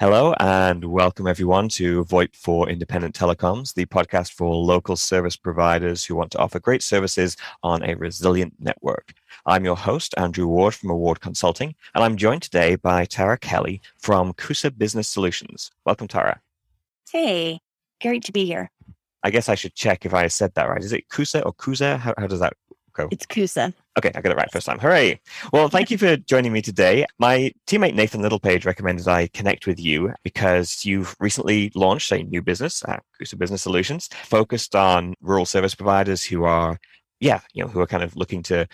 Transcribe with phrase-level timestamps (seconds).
[0.00, 6.04] Hello and welcome everyone to VoIP for Independent Telecoms, the podcast for local service providers
[6.04, 9.12] who want to offer great services on a resilient network.
[9.44, 13.80] I'm your host, Andrew Ward from Award Consulting, and I'm joined today by Tara Kelly
[13.96, 15.72] from Kusa Business Solutions.
[15.84, 16.40] Welcome, Tara.
[17.10, 17.58] Hey,
[18.00, 18.70] great to be here.
[19.24, 20.80] I guess I should check if I said that right.
[20.80, 21.98] Is it Kusa or Kusa?
[21.98, 22.52] How, how does that
[22.98, 23.08] go?
[23.10, 23.72] It's Kusa.
[23.96, 24.78] Okay, I got it right first time.
[24.78, 25.20] Hooray.
[25.52, 27.04] Well, thank you for joining me today.
[27.18, 32.42] My teammate Nathan Littlepage recommended I connect with you because you've recently launched a new
[32.42, 36.78] business, uh, Kusa Business Solutions, focused on rural service providers who are,
[37.20, 38.66] yeah, you know, who are kind of looking to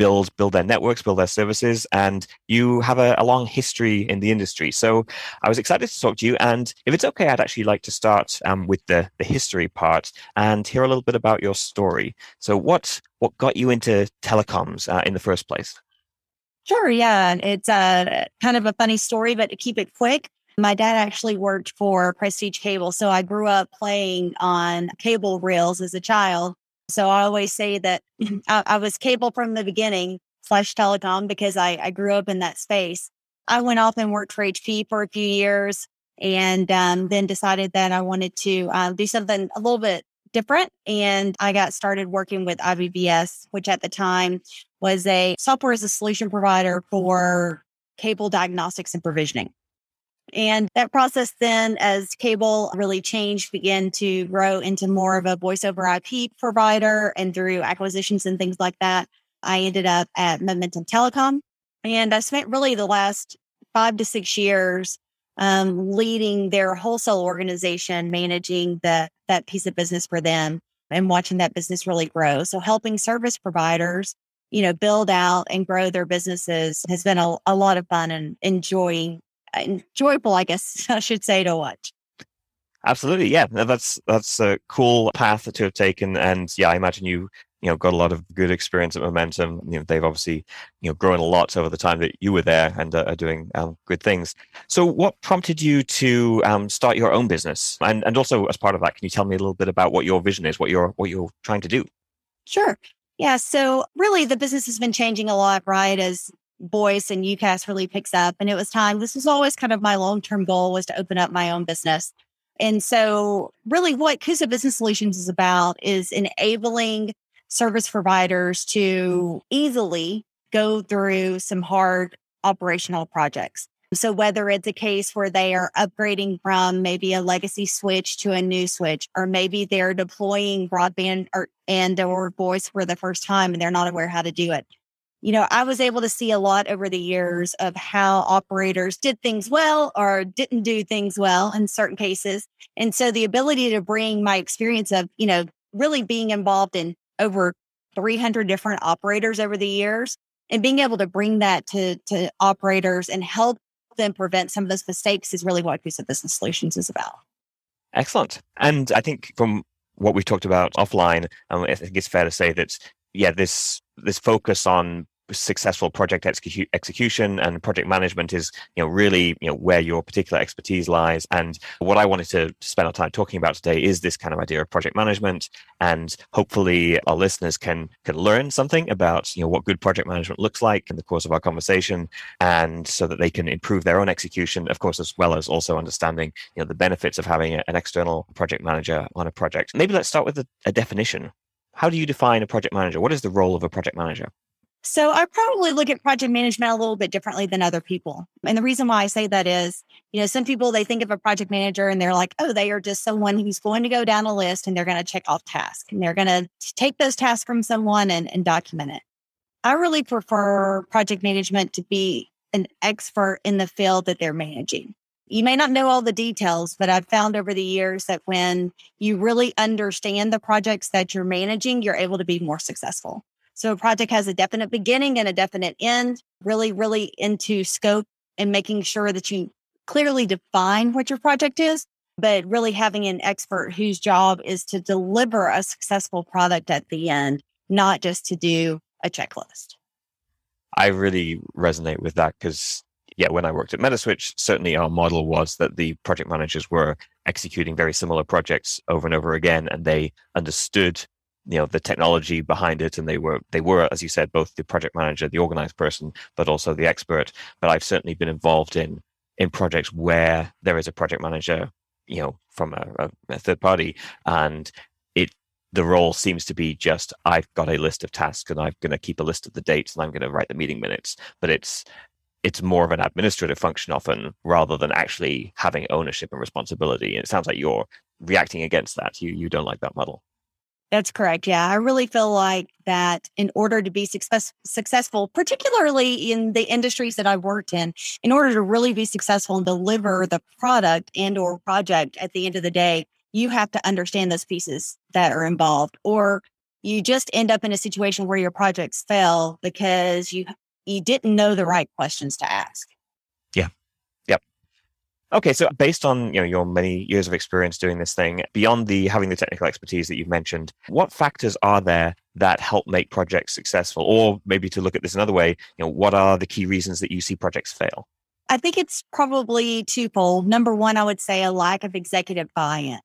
[0.00, 4.20] build build their networks, build their services, and you have a, a, long history in
[4.20, 4.72] the industry.
[4.72, 5.04] So
[5.42, 6.36] I was excited to talk to you.
[6.40, 10.10] And if it's okay, I'd actually like to start um, with the the history part
[10.36, 12.16] and hear a little bit about your story.
[12.38, 15.78] So what what got you into telecoms uh, in the first place?
[16.64, 16.88] Sure.
[16.88, 20.30] Yeah, it's uh, kind of a funny story, but to keep it quick.
[20.56, 22.92] My dad actually worked for Prestige Cable.
[22.92, 26.54] So I grew up playing on cable reels as a child.
[26.90, 28.02] So I always say that
[28.48, 32.40] I, I was cable from the beginning slash telecom because I, I grew up in
[32.40, 33.10] that space.
[33.48, 35.88] I went off and worked for HP for a few years
[36.20, 40.70] and um, then decided that I wanted to uh, do something a little bit different.
[40.86, 44.40] And I got started working with IVBS, which at the time
[44.80, 47.64] was a software as a solution provider for
[47.96, 49.52] cable diagnostics and provisioning.
[50.34, 55.36] And that process then, as cable really changed, began to grow into more of a
[55.36, 59.08] voice over IP provider and through acquisitions and things like that.
[59.42, 61.40] I ended up at Momentum Telecom.
[61.82, 63.36] And I spent really the last
[63.72, 64.98] five to six years
[65.38, 70.60] um, leading their wholesale organization, managing the, that piece of business for them
[70.90, 72.44] and watching that business really grow.
[72.44, 74.14] So helping service providers,
[74.50, 78.10] you know, build out and grow their businesses has been a, a lot of fun
[78.10, 79.20] and enjoying
[79.56, 81.92] enjoyable, I guess I should say, to watch.
[82.86, 83.46] Absolutely, yeah.
[83.50, 87.28] That's that's a cool path to have taken, and yeah, I imagine you
[87.60, 89.60] you know got a lot of good experience at Momentum.
[89.66, 90.44] You know, they've obviously
[90.80, 93.16] you know grown a lot over the time that you were there and uh, are
[93.16, 94.34] doing um, good things.
[94.68, 98.74] So, what prompted you to um, start your own business, and and also as part
[98.74, 100.70] of that, can you tell me a little bit about what your vision is, what
[100.70, 101.84] you're what you're trying to do?
[102.46, 102.78] Sure.
[103.18, 103.36] Yeah.
[103.36, 105.98] So really, the business has been changing a lot, right?
[105.98, 106.30] As
[106.60, 108.36] voice and UCaaS really picks up.
[108.38, 108.98] And it was time.
[108.98, 111.64] This was always kind of my long term goal was to open up my own
[111.64, 112.12] business.
[112.58, 117.14] And so, really, what Kusa Business Solutions is about is enabling
[117.48, 123.66] service providers to easily go through some hard operational projects.
[123.94, 128.32] So, whether it's a case where they are upgrading from maybe a legacy switch to
[128.32, 133.24] a new switch, or maybe they're deploying broadband or, and or voice for the first
[133.24, 134.66] time and they're not aware how to do it
[135.22, 138.96] you know, I was able to see a lot over the years of how operators
[138.96, 142.46] did things well or didn't do things well in certain cases.
[142.76, 146.94] And so the ability to bring my experience of, you know, really being involved in
[147.18, 147.54] over
[147.94, 150.16] 300 different operators over the years
[150.48, 153.58] and being able to bring that to, to operators and help
[153.96, 157.12] them prevent some of those mistakes is really what Kusa Business Solutions is about.
[157.92, 158.40] Excellent.
[158.56, 159.64] And I think from
[159.96, 162.78] what we've talked about offline, um, I think it's fair to say that
[163.12, 168.88] yeah, this this focus on successful project execu- execution and project management is you know
[168.88, 171.26] really you know where your particular expertise lies.
[171.30, 174.40] And what i wanted to spend our time talking about today is this kind of
[174.40, 175.50] idea of project management.
[175.80, 180.40] And hopefully our listeners can can learn something about you know what good project management
[180.40, 182.08] looks like in the course of our conversation
[182.40, 185.78] and so that they can improve their own execution of course as well as also
[185.78, 189.72] understanding you know the benefits of having an external project manager on a project.
[189.74, 191.32] Maybe let's start with a, a definition.
[191.74, 193.00] How do you define a project manager?
[193.00, 194.28] What is the role of a project manager
[194.82, 198.26] so I probably look at project management a little bit differently than other people.
[198.44, 201.10] And the reason why I say that is, you know, some people they think of
[201.10, 204.04] a project manager and they're like, oh, they are just someone who's going to go
[204.04, 206.96] down a list and they're going to check off tasks and they're going to take
[206.98, 209.02] those tasks from someone and, and document it.
[209.62, 214.94] I really prefer project management to be an expert in the field that they're managing.
[215.26, 218.72] You may not know all the details, but I've found over the years that when
[218.98, 223.24] you really understand the projects that you're managing, you're able to be more successful.
[223.60, 228.06] So a project has a definite beginning and a definite end, really, really into scope
[228.38, 229.50] and making sure that you
[229.86, 231.84] clearly define what your project is,
[232.16, 237.10] but really having an expert whose job is to deliver a successful product at the
[237.10, 239.74] end, not just to do a checklist.
[240.78, 242.82] I really resonate with that because
[243.18, 246.96] yeah, when I worked at Metaswitch, certainly our model was that the project managers were
[247.26, 251.04] executing very similar projects over and over again, and they understood
[251.46, 254.54] you know the technology behind it and they were they were as you said both
[254.54, 258.76] the project manager the organized person but also the expert but i've certainly been involved
[258.76, 259.00] in
[259.40, 261.70] in projects where there is a project manager,
[262.06, 263.96] you know, from a, a, third party,
[264.26, 264.70] and
[265.14, 265.34] it
[265.72, 268.90] the role seems to be just I've got a list of tasks and I'm going
[268.90, 271.16] to keep a list of the dates and I'm going to write the meeting minutes.
[271.40, 271.84] But it's
[272.42, 277.16] it's more of an administrative function often rather than actually having ownership and responsibility.
[277.16, 277.86] And it sounds like you're
[278.20, 279.22] reacting against that.
[279.22, 280.22] You you don't like that model.
[280.90, 281.46] That's correct.
[281.46, 281.68] Yeah.
[281.68, 287.14] I really feel like that in order to be success, successful, particularly in the industries
[287.16, 287.94] that I've worked in,
[288.24, 292.44] in order to really be successful and deliver the product and or project at the
[292.46, 296.42] end of the day, you have to understand those pieces that are involved or
[296.82, 300.46] you just end up in a situation where your projects fail because you
[300.86, 302.88] you didn't know the right questions to ask.
[305.32, 308.88] Okay, so based on you know your many years of experience doing this thing, beyond
[308.88, 313.10] the having the technical expertise that you've mentioned, what factors are there that help make
[313.10, 314.02] projects successful?
[314.02, 316.98] Or maybe to look at this another way, you know, what are the key reasons
[316.98, 318.08] that you see projects fail?
[318.48, 320.48] I think it's probably twofold.
[320.48, 322.98] Number one, I would say a lack of executive buy-in.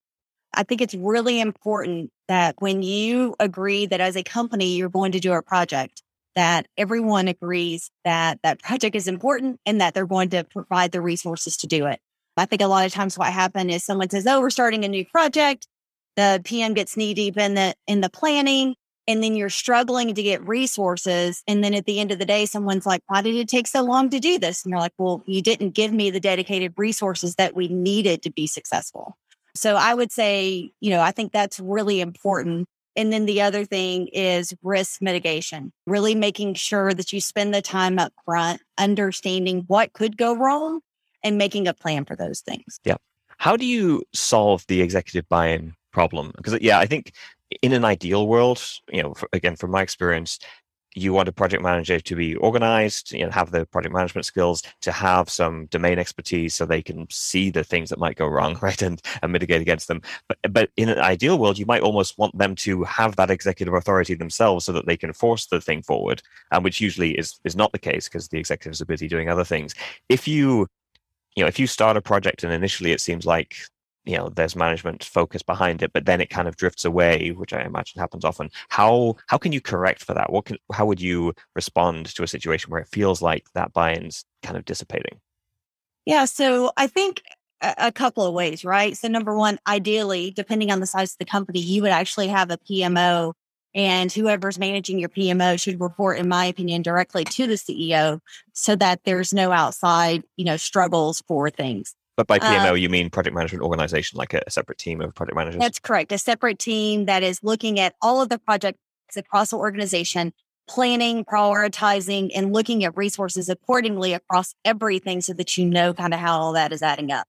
[0.52, 5.12] I think it's really important that when you agree that as a company you're going
[5.12, 6.02] to do a project,
[6.34, 11.02] that everyone agrees that that project is important and that they're going to provide the
[11.02, 12.00] resources to do it.
[12.38, 14.88] I think a lot of times what happens is someone says, "Oh, we're starting a
[14.88, 15.68] new project."
[16.16, 18.76] The PM gets knee deep in the in the planning,
[19.08, 21.44] and then you're struggling to get resources.
[21.48, 23.84] And then at the end of the day, someone's like, "Why did it take so
[23.84, 27.36] long to do this?" And you're like, "Well, you didn't give me the dedicated resources
[27.36, 29.16] that we needed to be successful."
[29.56, 33.66] So I would say, you know, I think that's really important and then the other
[33.66, 39.66] thing is risk mitigation, really making sure that you spend the time up front understanding
[39.68, 40.80] what could go wrong
[41.26, 42.80] and making a plan for those things.
[42.86, 42.96] Yeah.
[43.38, 46.32] How do you solve the executive buy in problem?
[46.38, 47.12] Because, uh, yeah, I think
[47.62, 50.40] in an ideal world, you know, for, again, from my experience,
[50.98, 54.64] you want a project manager to be organized, you know, have the project management skills,
[54.80, 58.58] to have some domain expertise so they can see the things that might go wrong,
[58.62, 60.02] right, and, and mitigate against them.
[60.30, 63.74] But, but in an ideal world, you might almost want them to have that executive
[63.74, 67.58] authority themselves so that they can force the thing forward, and which usually is, is
[67.58, 69.76] not the case because the executives are busy doing other things.
[70.08, 70.68] If you
[71.36, 73.56] you know, if you start a project and initially it seems like
[74.06, 77.54] you know there's management focus behind it but then it kind of drifts away which
[77.54, 80.32] i imagine happens often how how can you correct for that?
[80.32, 84.24] What can how would you respond to a situation where it feels like that buy-in's
[84.44, 85.20] kind of dissipating?
[86.06, 87.22] Yeah so i think
[87.62, 88.96] a, couple of ways right?
[88.96, 92.52] So number one ideally depending on the size of the company you would actually have
[92.52, 93.34] a pmo
[93.76, 98.22] and whoever's managing your PMO should report, in my opinion, directly to the CEO
[98.54, 101.94] so that there's no outside, you know, struggles for things.
[102.16, 105.14] But by PMO, uh, you mean project management organization, like a, a, separate team of
[105.14, 105.60] project managers?
[105.60, 106.14] That's correct.
[106.14, 108.80] A separate team that is looking at all of the projects
[109.18, 110.32] across the organization,
[110.70, 116.22] planning, prioritizing, and looking at resources accordingly across everything so that you know kind of
[116.22, 117.28] how all that is adding up.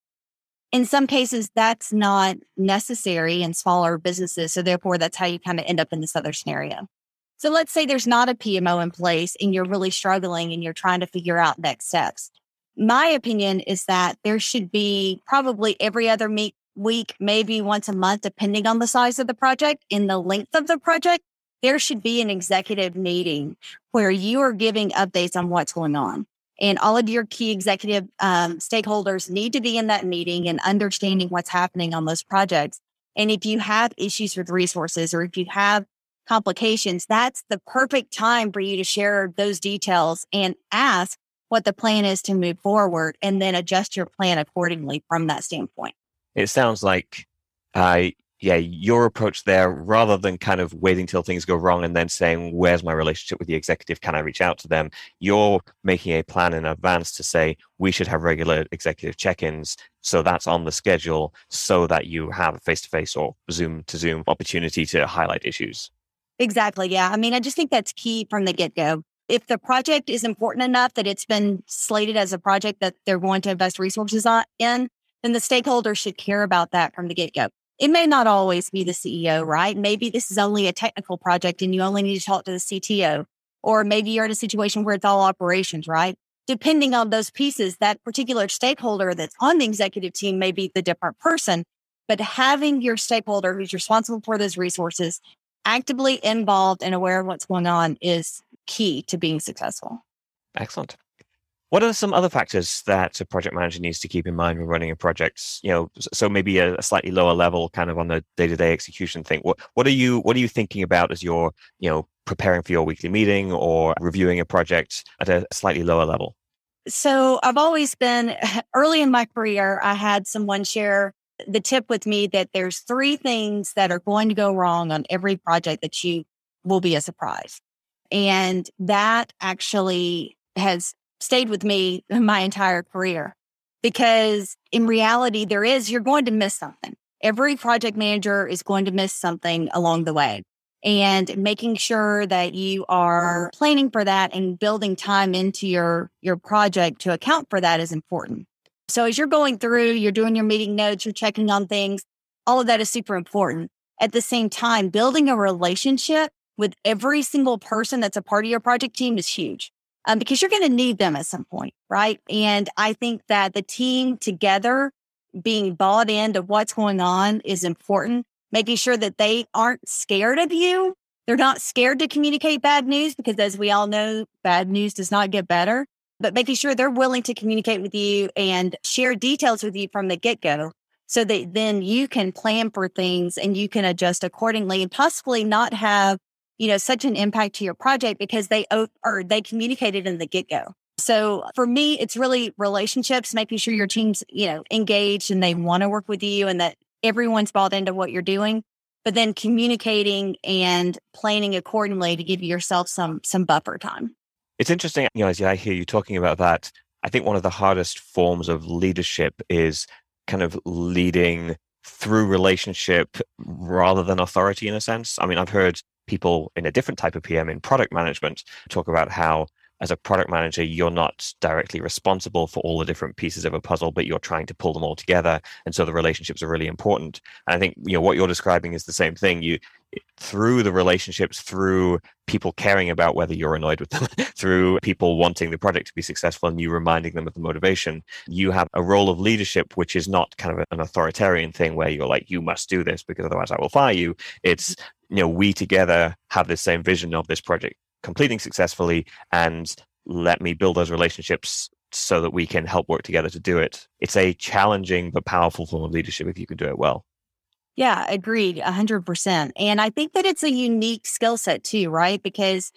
[0.72, 4.52] In some cases, that's not necessary in smaller businesses.
[4.52, 6.88] So, therefore, that's how you kind of end up in this other scenario.
[7.36, 10.72] So, let's say there's not a PMO in place and you're really struggling and you're
[10.72, 12.30] trying to figure out next steps
[12.76, 17.96] my opinion is that there should be probably every other meet, week, maybe once a
[17.96, 21.24] month, depending on the size of the project and the length of the project.
[21.62, 23.56] There should be an executive meeting
[23.92, 26.26] where you are giving updates on what's going on.
[26.60, 30.60] And all of your key executive um, stakeholders need to be in that meeting and
[30.60, 32.80] understanding what's happening on those projects.
[33.14, 35.84] And if you have issues with resources or if you have
[36.28, 41.72] complications, that's the perfect time for you to share those details and ask what the
[41.72, 45.94] plan is to move forward and then adjust your plan accordingly from that standpoint.
[46.34, 47.26] It sounds like,
[47.74, 48.08] uh,
[48.46, 52.08] yeah, your approach there, rather than kind of waiting till things go wrong and then
[52.08, 54.00] saying, where's my relationship with the executive?
[54.00, 54.90] Can I reach out to them?
[55.18, 59.76] You're making a plan in advance to say, we should have regular executive check ins.
[60.00, 63.82] So that's on the schedule so that you have a face to face or Zoom
[63.88, 65.90] to Zoom opportunity to highlight issues.
[66.38, 66.88] Exactly.
[66.88, 67.10] Yeah.
[67.10, 70.22] I mean, I just think that's key from the get go if the project is
[70.22, 74.24] important enough that it's been slated as a project that they're going to invest resources
[74.24, 74.88] on, in,
[75.24, 77.48] then the stakeholders should care about that from the get go.
[77.78, 79.76] It may not always be the CEO, right?
[79.76, 82.56] Maybe this is only a technical project and you only need to talk to the
[82.58, 83.26] CTO.
[83.62, 86.16] Or maybe you're in a situation where it's all operations, right?
[86.46, 90.82] Depending on those pieces, that particular stakeholder that's on the executive team may be the
[90.82, 91.64] different person.
[92.08, 95.20] But having your stakeholder who's responsible for those resources
[95.64, 100.04] actively involved and aware of what's going on is key to being successful.
[100.56, 100.96] Excellent.
[101.70, 104.68] What are some other factors that a project manager needs to keep in mind when
[104.68, 105.60] running a project?
[105.62, 109.24] You know, so maybe a, a slightly lower level, kind of on the day-to-day execution
[109.24, 109.40] thing.
[109.40, 112.72] What what are you what are you thinking about as you're you know preparing for
[112.72, 116.36] your weekly meeting or reviewing a project at a slightly lower level?
[116.88, 118.36] So I've always been
[118.74, 121.14] early in my career, I had someone share
[121.46, 125.04] the tip with me that there's three things that are going to go wrong on
[125.10, 126.24] every project that you
[126.64, 127.60] will be a surprise.
[128.10, 133.34] And that actually has stayed with me my entire career
[133.82, 136.94] because in reality, there is, you're going to miss something.
[137.22, 140.42] Every project manager is going to miss something along the way
[140.82, 146.36] and making sure that you are planning for that and building time into your your
[146.36, 148.46] project to account for that is important.
[148.88, 152.04] So as you're going through, you're doing your meeting notes, you're checking on things,
[152.46, 153.70] all of that is super important.
[154.00, 158.50] At the same time, building a relationship with every single person that's a part of
[158.50, 159.72] your project team is huge
[160.06, 162.20] um, because you're going to need them at some point, right?
[162.30, 164.92] And I think that the team together
[165.42, 170.52] being bought into what's going on is important making sure that they aren't scared of
[170.52, 170.94] you.
[171.26, 175.10] They're not scared to communicate bad news because, as we all know, bad news does
[175.10, 175.86] not get better,
[176.20, 180.08] but making sure they're willing to communicate with you and share details with you from
[180.08, 180.72] the get go
[181.08, 185.44] so that then you can plan for things and you can adjust accordingly and possibly
[185.44, 186.18] not have
[186.58, 188.66] you know such an impact to your project because they
[189.04, 193.74] or they communicated in the get go so for me it's really relationships making sure
[193.74, 194.00] your mm-hmm.
[194.00, 197.72] team's you know engaged and they want to work with you and that everyone's bought
[197.72, 198.62] into what you're doing,
[199.04, 204.14] but then communicating and planning accordingly to give yourself some some buffer time.
[204.58, 206.72] It's interesting, you know, as I hear you talking about that,
[207.02, 209.86] I think one of the hardest forms of leadership is
[210.26, 215.18] kind of leading through relationship rather than authority in a sense.
[215.20, 218.88] I mean, I've heard people in a different type of PM in product management talk
[218.88, 219.46] about how
[219.80, 223.60] as a product manager, you're not directly responsible for all the different pieces of a
[223.60, 225.40] puzzle, but you're trying to pull them all together.
[225.66, 227.20] And so the relationships are really important.
[227.46, 229.42] And I think, you know, what you're describing is the same thing.
[229.42, 229.58] You,
[230.18, 235.50] through the relationships, through people caring about whether you're annoyed with them, through people wanting
[235.50, 238.82] the project to be successful and you reminding them of the motivation, you have a
[238.82, 242.40] role of leadership, which is not kind of an authoritarian thing where you're like, you
[242.40, 244.16] must do this because otherwise I will fire you.
[244.42, 244.74] It's,
[245.08, 249.74] you know, we together have the same vision of this project completing successfully and
[250.06, 253.86] let me build those relationships so that we can help work together to do it.
[254.00, 257.04] It's a challenging but powerful form of leadership if you can do it well.
[257.76, 259.50] Yeah, agreed, 100%.
[259.56, 262.22] And I think that it's a unique skill set too, right?
[262.22, 262.72] Because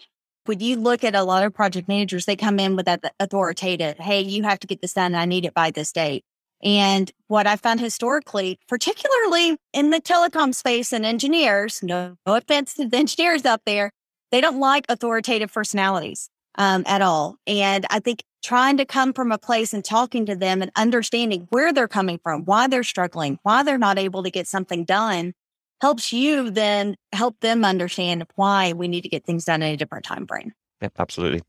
[0.45, 3.97] when you look at a lot of project managers, they come in with that authoritative,
[3.97, 5.15] hey, you have to get this done.
[5.15, 6.25] I need it by this date.
[6.63, 12.73] And what I found historically, particularly in the telecom space and engineers, no, no offense
[12.75, 13.91] to the engineers out there,
[14.31, 17.37] they don't like authoritative personalities um, at all.
[17.47, 21.47] And I think trying to come from a place and talking to them and understanding
[21.49, 25.33] where they're coming from, why they're struggling, why they're not able to get something done
[25.81, 29.77] helps you then help them understand why we need to get things done in a
[29.77, 30.51] different time frame.
[30.81, 31.41] Yep, absolutely.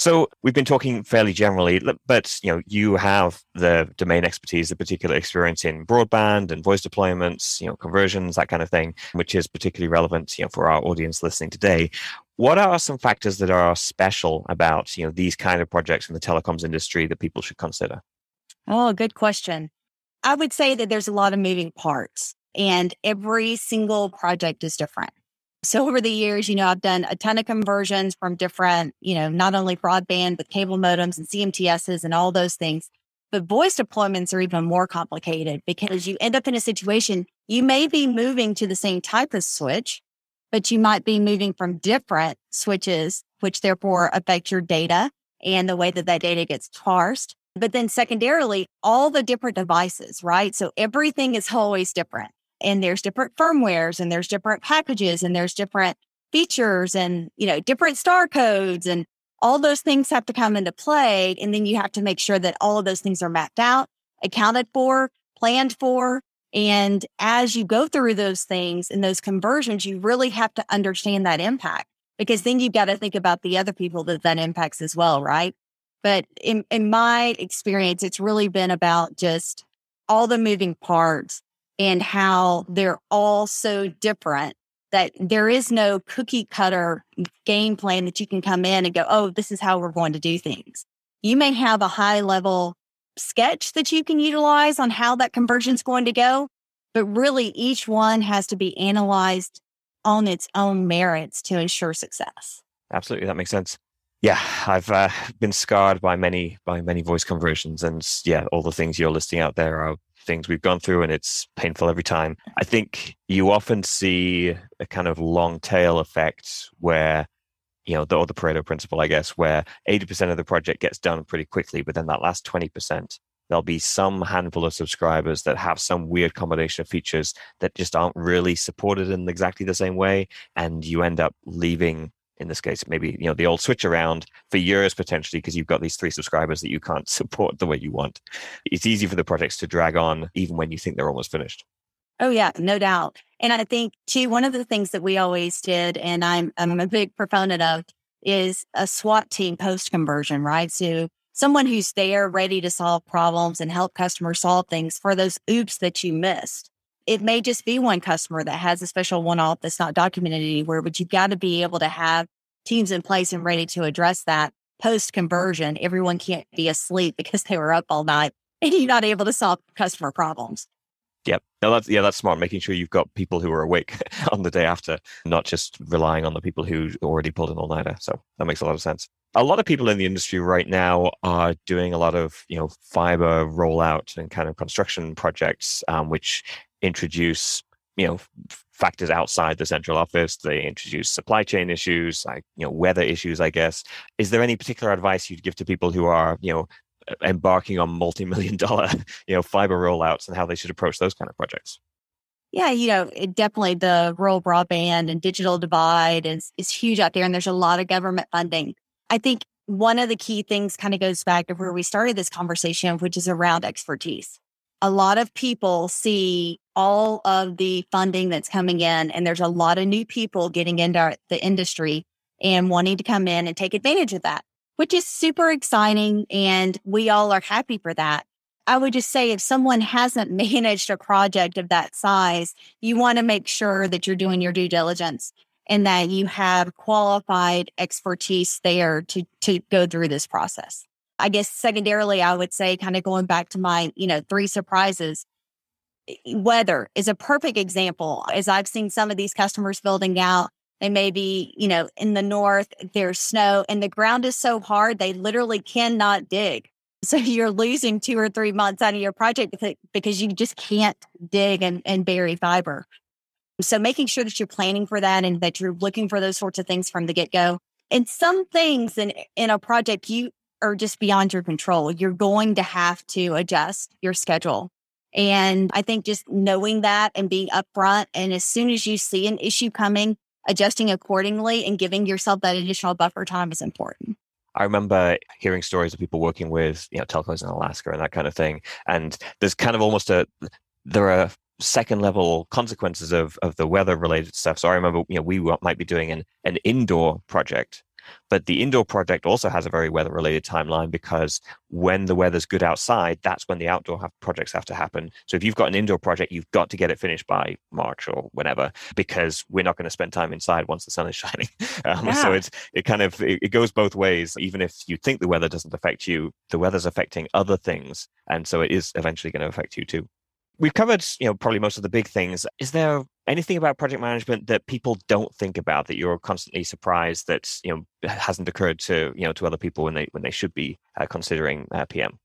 [0.00, 4.76] So we've been talking fairly generally, but you know you have the domain expertise, the
[4.76, 9.34] particular experience in broadband and voice deployments, you know conversions, that kind of thing, which
[9.34, 11.90] is particularly relevant, you know, for our audience listening today.
[12.36, 16.14] What are some factors that are special about you know these kind of projects in
[16.14, 18.00] the telecoms industry that people should consider?
[18.66, 19.68] Oh, good question.
[20.22, 24.78] I would say that there's a lot of moving parts, and every single project is
[24.78, 25.12] different.
[25.62, 29.14] So over the years, you know, I've done a ton of conversions from different, you
[29.14, 32.88] know, not only broadband, but cable modems and CMTSs and all those things.
[33.30, 37.62] But voice deployments are even more complicated because you end up in a situation, you
[37.62, 40.00] may be moving to the same type of switch,
[40.50, 45.10] but you might be moving from different switches, which therefore affect your data
[45.44, 47.36] and the way that that data gets parsed.
[47.54, 50.54] But then secondarily, all the different devices, right?
[50.54, 55.54] So everything is always different and there's different firmwares and there's different packages and there's
[55.54, 55.96] different
[56.32, 59.06] features and you know different star codes and
[59.42, 62.38] all those things have to come into play and then you have to make sure
[62.38, 63.88] that all of those things are mapped out
[64.22, 69.98] accounted for planned for and as you go through those things and those conversions you
[69.98, 71.86] really have to understand that impact
[72.18, 75.22] because then you've got to think about the other people that that impacts as well
[75.22, 75.54] right?
[76.02, 79.64] But in, in my experience it's really been about just
[80.08, 81.42] all the moving parts
[81.80, 84.54] and how they're all so different
[84.92, 87.02] that there is no cookie cutter
[87.46, 90.12] game plan that you can come in and go, oh, this is how we're going
[90.12, 90.84] to do things.
[91.22, 92.74] You may have a high level
[93.16, 96.48] sketch that you can utilize on how that conversion is going to go,
[96.92, 99.62] but really each one has to be analyzed
[100.04, 102.60] on its own merits to ensure success.
[102.92, 103.78] Absolutely, that makes sense.
[104.22, 105.08] Yeah, I've uh,
[105.38, 109.40] been scarred by many by many voice conversions, and yeah, all the things you're listing
[109.40, 109.96] out there are
[110.26, 112.36] things we've gone through and it's painful every time.
[112.58, 117.26] I think you often see a kind of long tail effect where
[117.86, 120.98] you know, the, or the Pareto principle, I guess, where 80% of the project gets
[120.98, 125.56] done pretty quickly, but then that last 20%, there'll be some handful of subscribers that
[125.56, 129.96] have some weird combination of features that just aren't really supported in exactly the same
[129.96, 130.28] way.
[130.54, 134.26] And you end up leaving in this case, maybe you know the old switch around
[134.50, 137.78] for years potentially because you've got these three subscribers that you can't support the way
[137.78, 138.20] you want.
[138.64, 141.64] It's easy for the projects to drag on even when you think they're almost finished.
[142.18, 143.16] Oh yeah, no doubt.
[143.38, 146.80] And I think too, one of the things that we always did, and I'm I'm
[146.80, 147.84] a big proponent of,
[148.22, 150.70] is a SWAT team post conversion, right?
[150.70, 155.38] So someone who's there ready to solve problems and help customers solve things for those
[155.48, 156.69] oops that you missed
[157.10, 160.42] it may just be one customer that has a special one off that's not documented
[160.42, 162.28] anywhere, but you've got to be able to have
[162.64, 165.76] teams in place and ready to address that post conversion.
[165.80, 169.32] Everyone can't be asleep because they were up all night and you're not able to
[169.32, 170.68] solve customer problems.
[171.26, 171.42] Yep.
[171.62, 172.38] No, that's yeah, that's smart.
[172.38, 173.94] Making sure you've got people who are awake
[174.32, 177.68] on the day after, not just relying on the people who already pulled an all
[177.68, 177.96] nighter.
[178.00, 179.08] So that makes a lot of sense.
[179.34, 182.58] A lot of people in the industry right now are doing a lot of you
[182.58, 186.42] know fiber rollout and kind of construction projects, um, which
[186.82, 187.62] introduce
[187.96, 188.18] you know
[188.72, 193.38] factors outside the central office they introduce supply chain issues like you know weather issues
[193.38, 193.84] i guess
[194.16, 196.66] is there any particular advice you'd give to people who are you know
[197.22, 198.88] embarking on multi-million dollar
[199.26, 201.80] you know fiber rollouts and how they should approach those kind of projects.
[202.52, 207.12] Yeah you know it definitely the rural broadband and digital divide is is huge out
[207.12, 208.74] there and there's a lot of government funding.
[209.08, 212.16] I think one of the key things kind of goes back to where we started
[212.16, 214.38] this conversation which is around expertise.
[214.82, 219.48] A lot of people see all of the funding that's coming in, and there's a
[219.48, 222.06] lot of new people getting into the industry
[222.40, 224.44] and wanting to come in and take advantage of that,
[224.80, 226.24] which is super exciting.
[226.30, 228.24] And we all are happy for that.
[228.66, 233.18] I would just say if someone hasn't managed a project of that size, you want
[233.18, 235.34] to make sure that you're doing your due diligence
[235.68, 240.86] and that you have qualified expertise there to, to go through this process.
[241.18, 244.46] I guess secondarily, I would say, kind of going back to my, you know, three
[244.46, 245.26] surprises,
[246.24, 248.24] weather is a perfect example.
[248.32, 250.48] As I've seen some of these customers building out,
[250.80, 254.60] they may be, you know, in the north, there's snow and the ground is so
[254.60, 256.68] hard, they literally cannot dig.
[257.02, 259.54] So you're losing two or three months out of your project
[259.94, 260.98] because you just can't
[261.30, 262.84] dig and, and bury fiber.
[263.62, 266.58] So making sure that you're planning for that and that you're looking for those sorts
[266.58, 267.58] of things from the get go.
[267.90, 271.90] And some things in, in a project, you are just beyond your control.
[271.90, 274.70] You're going to have to adjust your schedule.
[275.14, 279.26] And I think just knowing that and being upfront, and as soon as you see
[279.26, 280.16] an issue coming,
[280.50, 284.16] adjusting accordingly and giving yourself that additional buffer time is important.
[284.56, 288.10] I remember hearing stories of people working with, you know, telcos in Alaska and that
[288.10, 288.60] kind of thing.
[288.88, 290.26] And there's kind of almost a,
[290.84, 294.58] there are second level consequences of, of the weather related stuff.
[294.58, 297.84] So I remember, you know, we might be doing an, an indoor project
[298.28, 302.46] but the indoor project also has a very weather related timeline because when the weather's
[302.46, 305.10] good outside, that's when the outdoor have projects have to happen.
[305.26, 308.08] So if you've got an indoor project, you've got to get it finished by March
[308.08, 311.48] or whenever because we're not going to spend time inside once the sun is shining.
[311.84, 312.12] Um, yeah.
[312.12, 314.34] So it's it kind of it, it goes both ways.
[314.38, 318.46] Even if you think the weather doesn't affect you, the weather's affecting other things, and
[318.46, 320.08] so it is eventually going to affect you too
[320.60, 324.00] we've covered you know probably most of the big things is there anything about project
[324.00, 328.78] management that people don't think about that you're constantly surprised that you know hasn't occurred
[328.78, 331.86] to you know to other people when they when they should be uh, considering uh,
[331.86, 332.18] pm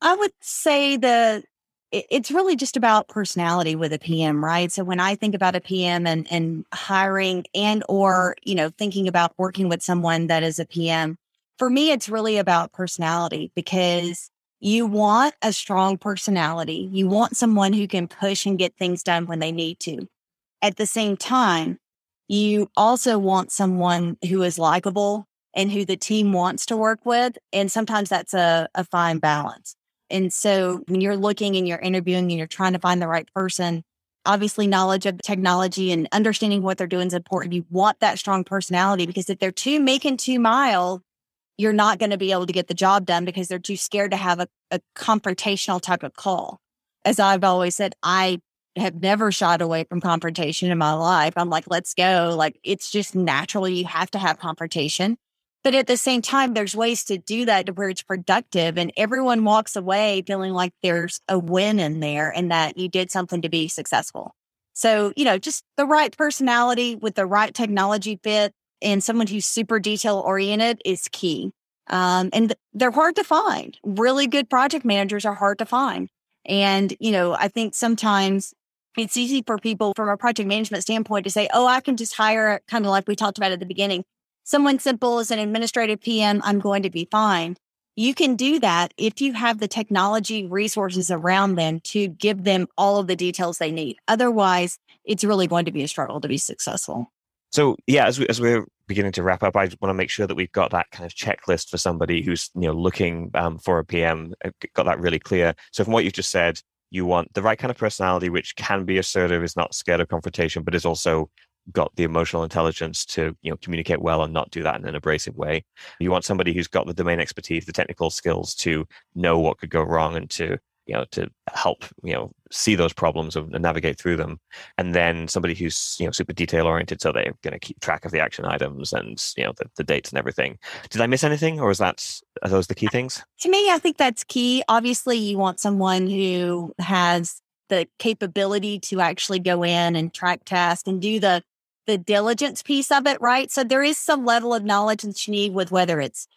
[0.00, 1.42] i would say the
[1.90, 5.60] it's really just about personality with a pm right so when i think about a
[5.60, 10.58] pm and and hiring and or you know thinking about working with someone that is
[10.58, 11.18] a pm
[11.58, 14.30] for me it's really about personality because
[14.60, 16.88] you want a strong personality.
[16.90, 20.08] You want someone who can push and get things done when they need to.
[20.62, 21.78] At the same time,
[22.28, 27.38] you also want someone who is likable and who the team wants to work with.
[27.52, 29.74] And sometimes that's a, a fine balance.
[30.10, 33.28] And so when you're looking and you're interviewing and you're trying to find the right
[33.34, 33.82] person,
[34.26, 37.54] obviously knowledge of technology and understanding what they're doing is important.
[37.54, 41.02] You want that strong personality because if they're too making too mild,
[41.56, 44.12] you're not going to be able to get the job done because they're too scared
[44.12, 46.60] to have a, a confrontational type of call.
[47.04, 48.40] As I've always said, I
[48.78, 51.34] have never shied away from confrontation in my life.
[51.36, 52.34] I'm like, let's go.
[52.36, 55.16] Like, it's just naturally you have to have confrontation.
[55.64, 58.92] But at the same time, there's ways to do that to where it's productive and
[58.96, 63.42] everyone walks away feeling like there's a win in there and that you did something
[63.42, 64.34] to be successful.
[64.72, 69.46] So, you know, just the right personality with the right technology fit and someone who's
[69.46, 71.50] super detail oriented is key.
[71.88, 73.76] Um, and they're hard to find.
[73.82, 76.08] Really good project managers are hard to find.
[76.46, 78.54] And, you know, I think sometimes
[78.96, 82.14] it's easy for people from a project management standpoint to say, oh, I can just
[82.14, 84.04] hire kind of like we talked about at the beginning,
[84.44, 87.56] someone simple as an administrative PM, I'm going to be fine.
[87.96, 92.68] You can do that if you have the technology resources around them to give them
[92.76, 93.96] all of the details they need.
[94.06, 97.10] Otherwise, it's really going to be a struggle to be successful.
[97.50, 100.26] So yeah, as, we, as we're beginning to wrap up, I want to make sure
[100.26, 103.78] that we've got that kind of checklist for somebody who's you know looking um, for
[103.78, 105.54] a PM, uh, got that really clear.
[105.72, 108.84] So from what you've just said, you want the right kind of personality, which can
[108.84, 111.30] be assertive, is not scared of confrontation, but is also
[111.72, 114.94] got the emotional intelligence to you know communicate well and not do that in an
[114.94, 115.64] abrasive way.
[116.00, 119.70] You want somebody who's got the domain expertise, the technical skills to know what could
[119.70, 123.98] go wrong and to you know to help you know see those problems and navigate
[123.98, 124.40] through them.
[124.78, 128.04] And then somebody who's you know super detail oriented so they're going to keep track
[128.04, 130.58] of the action items and you know the, the dates and everything.
[130.90, 133.22] Did i miss anything or is that are those the key things?
[133.40, 134.64] to me i think that's key.
[134.68, 140.88] Obviously you want someone who has the capability to actually go in and track tasks
[140.88, 141.42] and do the
[141.86, 143.50] the diligence piece of it, right?
[143.50, 146.28] So there is some level of knowledge that you need with whether it's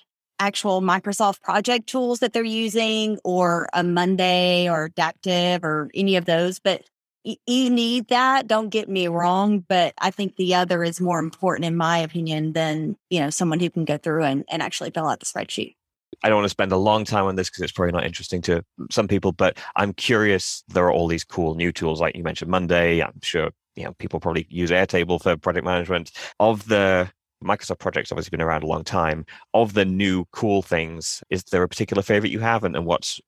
[0.41, 6.25] actual Microsoft project tools that they're using or a Monday or Adaptive or any of
[6.25, 6.59] those.
[6.59, 6.83] But
[7.23, 8.47] you need that.
[8.47, 12.53] Don't get me wrong, but I think the other is more important, in my opinion,
[12.53, 15.75] than you know someone who can go through and, and actually fill out the spreadsheet.
[16.23, 18.41] I don't want to spend a long time on this because it's probably not interesting
[18.43, 20.63] to some people, but I'm curious.
[20.67, 23.01] There are all these cool new tools, like you mentioned Monday.
[23.01, 26.11] I'm sure you know, people probably use Airtable for project management.
[26.39, 27.11] Of the
[27.43, 29.25] Microsoft projects obviously been around a long time.
[29.53, 33.19] Of the new cool things, is there a particular favorite you have, and, and what's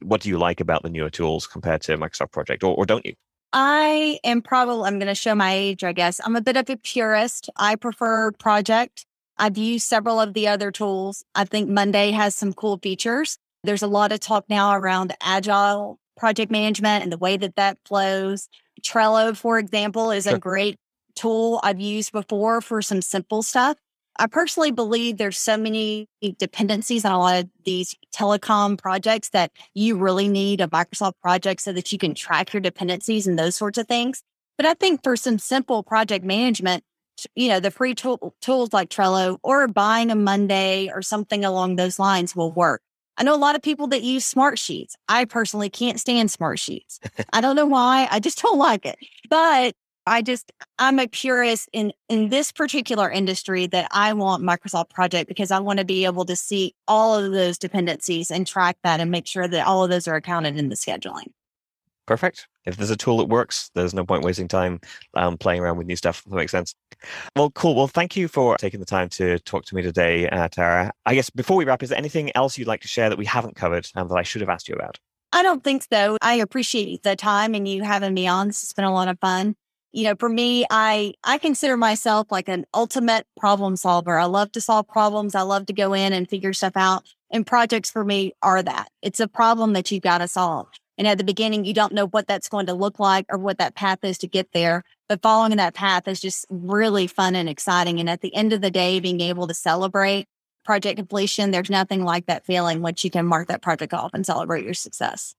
[0.00, 3.04] what do you like about the newer tools compared to Microsoft Project, or, or don't
[3.06, 3.14] you?
[3.52, 6.20] I am probably I'm going to show my age, I guess.
[6.24, 7.50] I'm a bit of a purist.
[7.56, 9.04] I prefer Project.
[9.38, 11.24] I've used several of the other tools.
[11.34, 13.38] I think Monday has some cool features.
[13.64, 17.78] There's a lot of talk now around agile project management and the way that that
[17.84, 18.48] flows.
[18.82, 20.36] Trello, for example, is sure.
[20.36, 20.76] a great
[21.14, 23.76] tool I've used before for some simple stuff.
[24.18, 26.06] I personally believe there's so many
[26.38, 31.62] dependencies on a lot of these telecom projects that you really need a Microsoft project
[31.62, 34.22] so that you can track your dependencies and those sorts of things.
[34.58, 36.84] But I think for some simple project management,
[37.34, 41.76] you know, the free tool, tools like Trello or buying a Monday or something along
[41.76, 42.82] those lines will work.
[43.16, 44.96] I know a lot of people that use smart sheets.
[45.08, 46.98] I personally can't stand smart sheets.
[47.32, 48.08] I don't know why.
[48.10, 48.96] I just don't like it.
[49.28, 49.74] But
[50.06, 55.28] I just I'm a purist in in this particular industry that I want Microsoft Project
[55.28, 59.00] because I want to be able to see all of those dependencies and track that
[59.00, 61.28] and make sure that all of those are accounted in the scheduling.
[62.06, 62.48] Perfect.
[62.64, 64.80] If there's a tool that works, there's no point wasting time
[65.14, 66.24] um, playing around with new stuff.
[66.24, 66.74] That makes sense.
[67.36, 67.74] Well, cool.
[67.74, 70.92] Well, thank you for taking the time to talk to me today, uh, Tara.
[71.06, 73.24] I guess before we wrap, is there anything else you'd like to share that we
[73.24, 74.98] haven't covered and that I should have asked you about?
[75.32, 76.18] I don't think so.
[76.20, 78.48] I appreciate the time and you having me on.
[78.48, 79.56] This has been a lot of fun.
[79.92, 84.18] You know, for me, I I consider myself like an ultimate problem solver.
[84.18, 85.34] I love to solve problems.
[85.34, 87.04] I love to go in and figure stuff out.
[87.30, 88.88] And projects for me are that.
[89.02, 90.68] It's a problem that you've got to solve.
[90.98, 93.58] And at the beginning, you don't know what that's going to look like or what
[93.58, 94.82] that path is to get there.
[95.08, 98.00] But following that path is just really fun and exciting.
[98.00, 100.26] And at the end of the day, being able to celebrate
[100.64, 104.24] project completion, there's nothing like that feeling once you can mark that project off and
[104.24, 105.34] celebrate your success.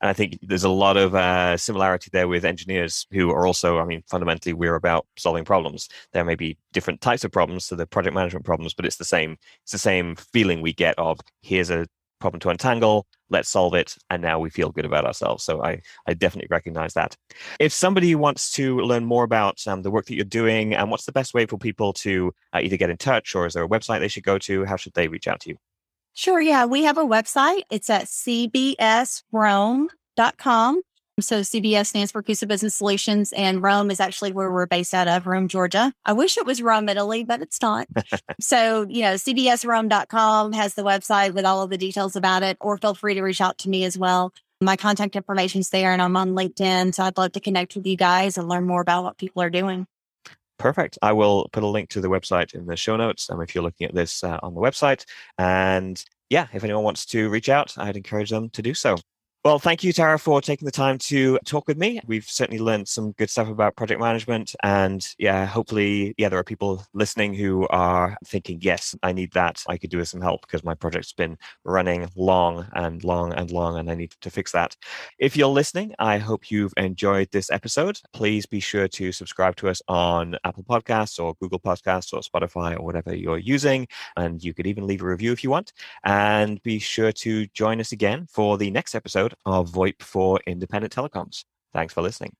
[0.00, 3.78] And I think there's a lot of uh, similarity there with engineers who are also,
[3.78, 5.88] I mean, fundamentally, we're about solving problems.
[6.12, 9.04] There may be different types of problems, so the project management problems, but it's the
[9.04, 9.36] same.
[9.62, 11.86] It's the same feeling we get of here's a
[12.18, 15.80] problem to untangle let's solve it and now we feel good about ourselves so i
[16.06, 17.16] i definitely recognize that
[17.60, 21.04] if somebody wants to learn more about um, the work that you're doing and what's
[21.04, 23.68] the best way for people to uh, either get in touch or is there a
[23.68, 25.56] website they should go to how should they reach out to you
[26.18, 28.72] sure yeah we have a website it's at cbsrome.com
[31.20, 35.08] so CBS stands for CUSA Business Solutions, and Rome is actually where we're based out
[35.08, 35.92] of, Rome, Georgia.
[36.04, 37.88] I wish it was Rome, Italy, but it's not.
[38.40, 42.78] so, you know, cbsrome.com has the website with all of the details about it, or
[42.78, 44.32] feel free to reach out to me as well.
[44.60, 46.94] My contact information is there, and I'm on LinkedIn.
[46.94, 49.50] So I'd love to connect with you guys and learn more about what people are
[49.50, 49.86] doing.
[50.58, 50.98] Perfect.
[51.02, 53.62] I will put a link to the website in the show notes um, if you're
[53.62, 55.04] looking at this uh, on the website.
[55.38, 58.96] And yeah, if anyone wants to reach out, I'd encourage them to do so.
[59.44, 62.00] Well, thank you, Tara, for taking the time to talk with me.
[62.06, 64.54] We've certainly learned some good stuff about project management.
[64.64, 69.62] And yeah, hopefully, yeah, there are people listening who are thinking, yes, I need that.
[69.68, 73.50] I could do with some help because my project's been running long and long and
[73.52, 74.76] long, and I need to fix that.
[75.20, 78.00] If you're listening, I hope you've enjoyed this episode.
[78.12, 82.76] Please be sure to subscribe to us on Apple Podcasts or Google Podcasts or Spotify
[82.76, 83.86] or whatever you're using.
[84.16, 85.72] And you could even leave a review if you want.
[86.04, 88.96] And be sure to join us again for the next
[89.28, 91.44] episode of VoIP for Independent Telecoms.
[91.72, 92.34] Thanks for listening.